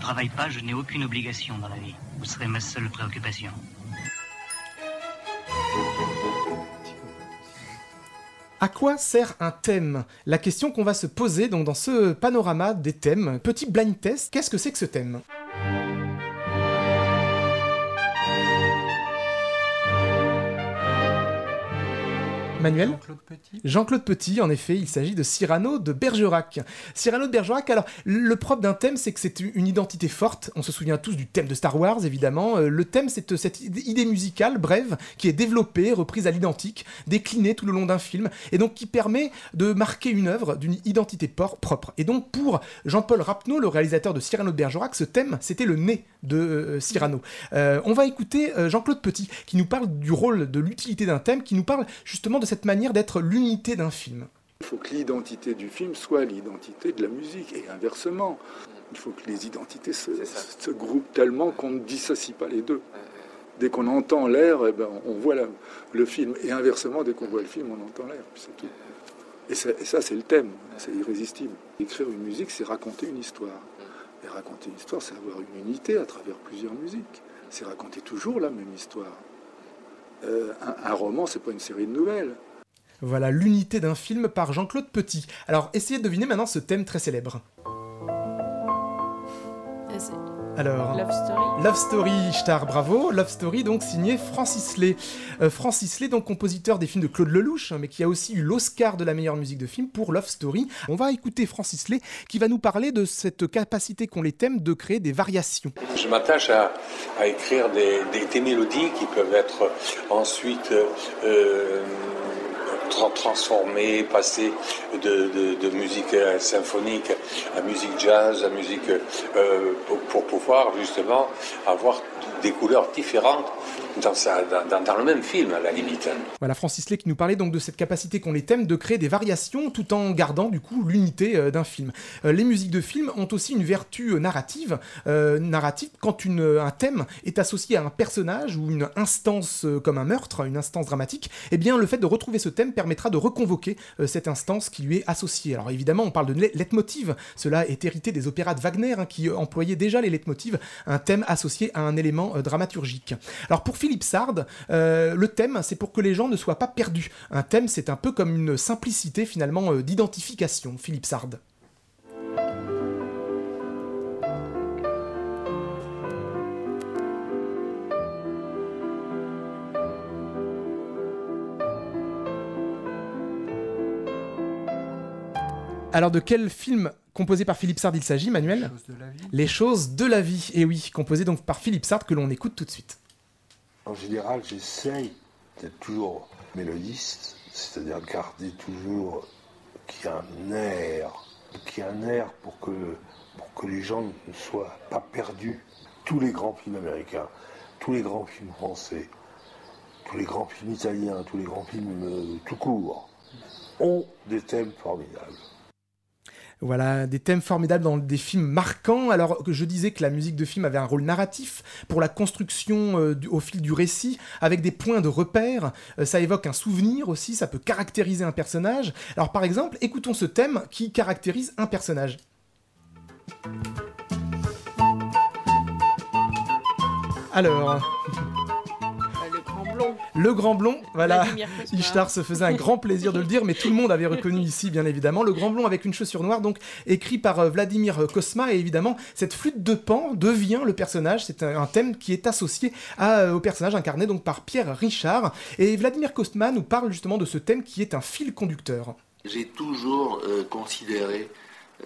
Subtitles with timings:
[0.00, 1.94] ne travaille pas, je n'ai aucune obligation dans la vie.
[2.18, 3.50] Vous serez ma seule préoccupation.
[8.60, 10.04] À quoi sert un thème?
[10.26, 13.40] La question qu'on va se poser donc dans ce panorama des thèmes.
[13.40, 15.20] Petit blind test, qu'est-ce que c'est que ce thème?
[22.60, 23.60] Manuel Jean-Claude Petit.
[23.64, 26.60] Jean-Claude Petit, en effet, il s'agit de Cyrano de Bergerac.
[26.94, 30.50] Cyrano de Bergerac, alors, le propre d'un thème, c'est que c'est une identité forte.
[30.56, 32.56] On se souvient tous du thème de Star Wars, évidemment.
[32.56, 36.84] Euh, Le thème, c'est euh, cette idée musicale brève qui est développée, reprise à l'identique,
[37.06, 40.76] déclinée tout le long d'un film, et donc qui permet de marquer une œuvre d'une
[40.84, 41.92] identité propre.
[41.98, 45.76] Et donc, pour Jean-Paul Rapneau, le réalisateur de Cyrano de Bergerac, ce thème, c'était le
[45.76, 47.20] nez de euh, Cyrano.
[47.52, 51.18] Euh, on va écouter euh, Jean-Claude Petit, qui nous parle du rôle, de l'utilité d'un
[51.18, 54.26] thème, qui nous parle justement de cette manière d'être l'unité d'un film.
[54.60, 58.38] Il faut que l'identité du film soit l'identité de la musique et inversement.
[58.92, 60.10] Il faut que les identités se,
[60.58, 62.80] se groupent tellement qu'on ne dissocie pas les deux.
[63.60, 65.46] Dès qu'on entend l'air, eh ben, on voit la-
[65.92, 66.34] le film.
[66.42, 68.24] Et inversement, dès qu'on voit le film, on entend l'air.
[68.34, 68.66] Puis c'est tout.
[69.48, 70.50] Et ça, et ça, c'est le thème.
[70.76, 71.54] C'est irrésistible.
[71.78, 73.60] Écrire une musique, c'est raconter une histoire.
[74.24, 77.22] Et raconter une histoire, c'est avoir une unité à travers plusieurs musiques.
[77.48, 79.16] C'est raconter toujours la même histoire.
[80.24, 82.34] Euh, un, un roman, c'est pas une série de nouvelles.
[83.02, 85.26] Voilà l'unité d'un film par Jean-Claude Petit.
[85.48, 87.40] Alors essayez de deviner maintenant ce thème très célèbre.
[90.66, 90.94] Euh, Alors.
[90.96, 91.62] Love Story.
[91.64, 93.10] Love Story, Star, bravo.
[93.10, 94.96] Love Story, donc signé Francis Lay.
[95.40, 98.34] Euh, Francis Lay, donc compositeur des films de Claude Lelouch, hein, mais qui a aussi
[98.34, 100.68] eu l'Oscar de la meilleure musique de film pour Love Story.
[100.88, 104.60] On va écouter Francis Lay qui va nous parler de cette capacité qu'ont les thèmes
[104.60, 105.72] de créer des variations.
[105.96, 106.72] Je m'attache à,
[107.18, 109.70] à écrire des, des- des mélodies qui peuvent être
[110.10, 110.72] ensuite
[111.24, 111.82] euh,
[112.90, 114.52] tra- transformées, passées
[115.02, 117.12] de, musique euh, symphonique
[117.56, 118.88] à musique jazz, à musique
[119.36, 119.72] euh,
[120.08, 121.28] pour, pouvoir justement
[121.66, 122.02] avoir
[122.42, 123.46] des couleurs différentes
[124.02, 126.08] dans, le même film à la limite.
[126.38, 128.98] Voilà Francis Lay qui nous parlait donc de cette capacité qu'ont les thèmes de créer
[128.98, 131.92] des variations tout en gardant du coup l'unité euh, d'un film.
[132.24, 137.76] Les musiques de film ont aussi une vertu narrative, narrative quand un thème est associé
[137.76, 141.86] à un personnage ou une instance comme un meurtre, une instance dramatique, eh bien le
[141.86, 145.54] fait de retrouver ce thème permettra de reconvoquer euh, cette instance qui lui est associée.
[145.54, 149.28] Alors évidemment on parle de leitmotiv, cela est hérité des opéras de Wagner hein, qui
[149.28, 153.14] euh, employaient déjà les leitmotivs, un thème associé à un élément euh, dramaturgique.
[153.50, 157.10] Alors pour Philippe Sard, le thème, c'est pour que les gens ne soient pas perdus.
[157.30, 160.76] Un thème, c'est un peu comme une simplicité finalement d'identification.
[160.78, 161.30] Philippe Sard.
[175.92, 179.28] Alors de quel film composé par Philippe Sard il s'agit, Manuel Chose de la vie.
[179.32, 180.50] Les choses de la vie.
[180.54, 182.98] Et oui, composé donc par Philippe Sard que l'on écoute tout de suite.
[183.86, 185.12] En général, j'essaye
[185.60, 189.26] d'être toujours mélodiste, c'est-à-dire de garder toujours
[189.88, 191.10] qu'il y a un air,
[191.66, 192.96] qu'il y a un air pour que,
[193.36, 195.58] pour que les gens ne soient pas perdus.
[196.04, 197.28] Tous les grands films américains,
[197.80, 199.08] tous les grands films français,
[200.04, 203.08] tous les grands films italiens, tous les grands films euh, tout court,
[203.80, 205.34] ont des thèmes formidables.
[206.62, 210.44] Voilà, des thèmes formidables dans des films marquants, alors je disais que la musique de
[210.44, 214.70] film avait un rôle narratif pour la construction euh, au fil du récit, avec des
[214.70, 218.92] points de repère, Euh, ça évoque un souvenir aussi, ça peut caractériser un personnage.
[219.16, 222.18] Alors par exemple, écoutons ce thème qui caractérise un personnage.
[227.32, 227.80] Alors,
[230.14, 231.26] le grand blond, voilà.
[231.72, 234.40] Ishtar se faisait un grand plaisir de le dire, mais tout le monde avait reconnu
[234.40, 235.22] ici, bien évidemment.
[235.22, 238.96] Le grand blond avec une chaussure noire, donc écrit par euh, Vladimir Kosma, et évidemment,
[239.14, 241.24] cette flûte de pan devient le personnage.
[241.24, 245.32] C'est un, thème qui est associé à, euh, au personnage incarné donc par Pierre Richard.
[245.58, 248.94] Et Vladimir Kosma nous parle justement de ce thème qui est un fil conducteur.
[249.24, 251.28] J'ai toujours euh, considéré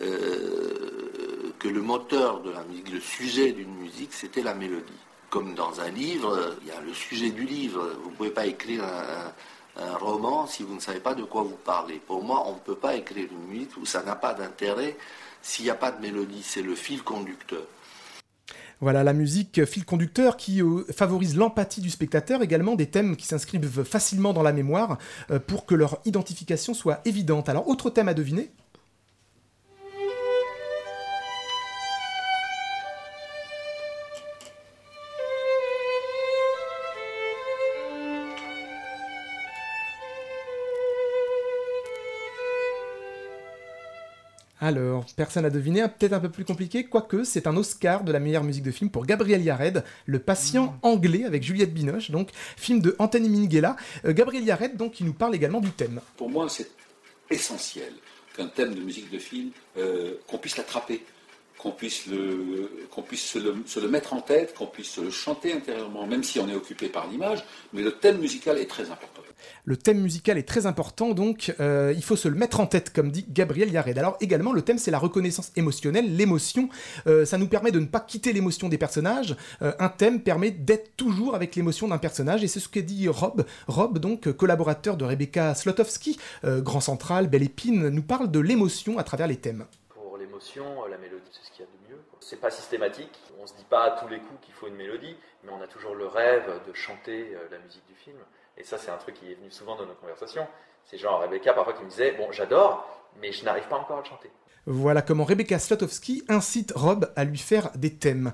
[0.01, 4.93] euh, que le moteur de la musique, le sujet d'une musique, c'était la mélodie.
[5.35, 7.91] Comme dans un livre, il y a le sujet du livre.
[8.05, 11.59] Vous ne pouvez pas écrire un, roman si vous ne savez pas de quoi vous
[11.65, 12.01] parlez.
[12.07, 14.97] Pour moi, on ne peut pas écrire une musique où ça n'a pas d'intérêt
[15.43, 16.45] s'il n'y a pas de mélodie.
[16.45, 17.65] C'est le fil conducteur.
[18.81, 23.27] Voilà la musique fil conducteur qui euh, favorise l'empathie du spectateur, également des thèmes qui
[23.27, 24.99] s'inscrivent facilement dans la mémoire
[25.33, 27.49] euh, pour que leur identification soit évidente.
[27.49, 28.53] Alors, autre thème à deviner?
[44.65, 48.11] Alors, personne n'a deviné, hein, peut-être un peu plus compliqué, quoique c'est un Oscar de
[48.13, 50.87] la meilleure musique de film pour Gabriel Yared, Le patient Mm.
[50.87, 53.77] anglais avec Juliette Binoche, donc film de Anthony Minghella.
[54.07, 56.01] Euh, Gabriel Yared, donc, qui nous parle également du thème.
[56.17, 56.71] Pour moi, c'est
[57.31, 57.93] essentiel
[58.35, 61.05] qu'un thème de musique de film, euh, qu'on puisse l'attraper,
[61.59, 65.03] qu'on puisse, le, qu'on puisse se, le, se le mettre en tête, qu'on puisse se
[65.03, 67.45] le chanter intérieurement, même si on est occupé par l'image,
[67.75, 69.21] mais le thème musical est très important.
[69.65, 72.93] Le thème musical est très important, donc euh, il faut se le mettre en tête,
[72.93, 73.99] comme dit Gabriel Yared.
[73.99, 76.69] Alors également, le thème, c'est la reconnaissance émotionnelle, l'émotion.
[77.07, 79.37] Euh, ça nous permet de ne pas quitter l'émotion des personnages.
[79.63, 83.09] Euh, un thème permet d'être toujours avec l'émotion d'un personnage, et c'est ce que dit
[83.09, 83.45] Rob.
[83.69, 89.05] Rob, donc collaborateur de Rebecca Slotowski, Grand Central, Belle Épine, nous parle de l'émotion à
[89.05, 89.65] travers les thèmes.
[89.89, 91.74] Pour l'émotion, la mélodie, c'est ce qu'il y a.
[92.27, 93.21] C'est pas systématique.
[93.39, 95.67] On se dit pas à tous les coups qu'il faut une mélodie, mais on a
[95.67, 98.17] toujours le rêve de chanter euh, la musique du film.
[98.57, 100.47] Et ça, c'est un truc qui est venu souvent dans nos conversations.
[100.87, 102.89] C'est genre Rebecca parfois qui me disait Bon, j'adore,
[103.21, 104.31] mais je n'arrive pas encore à le chanter.
[104.65, 108.33] Voilà comment Rebecca Slotowski incite Rob à lui faire des thèmes.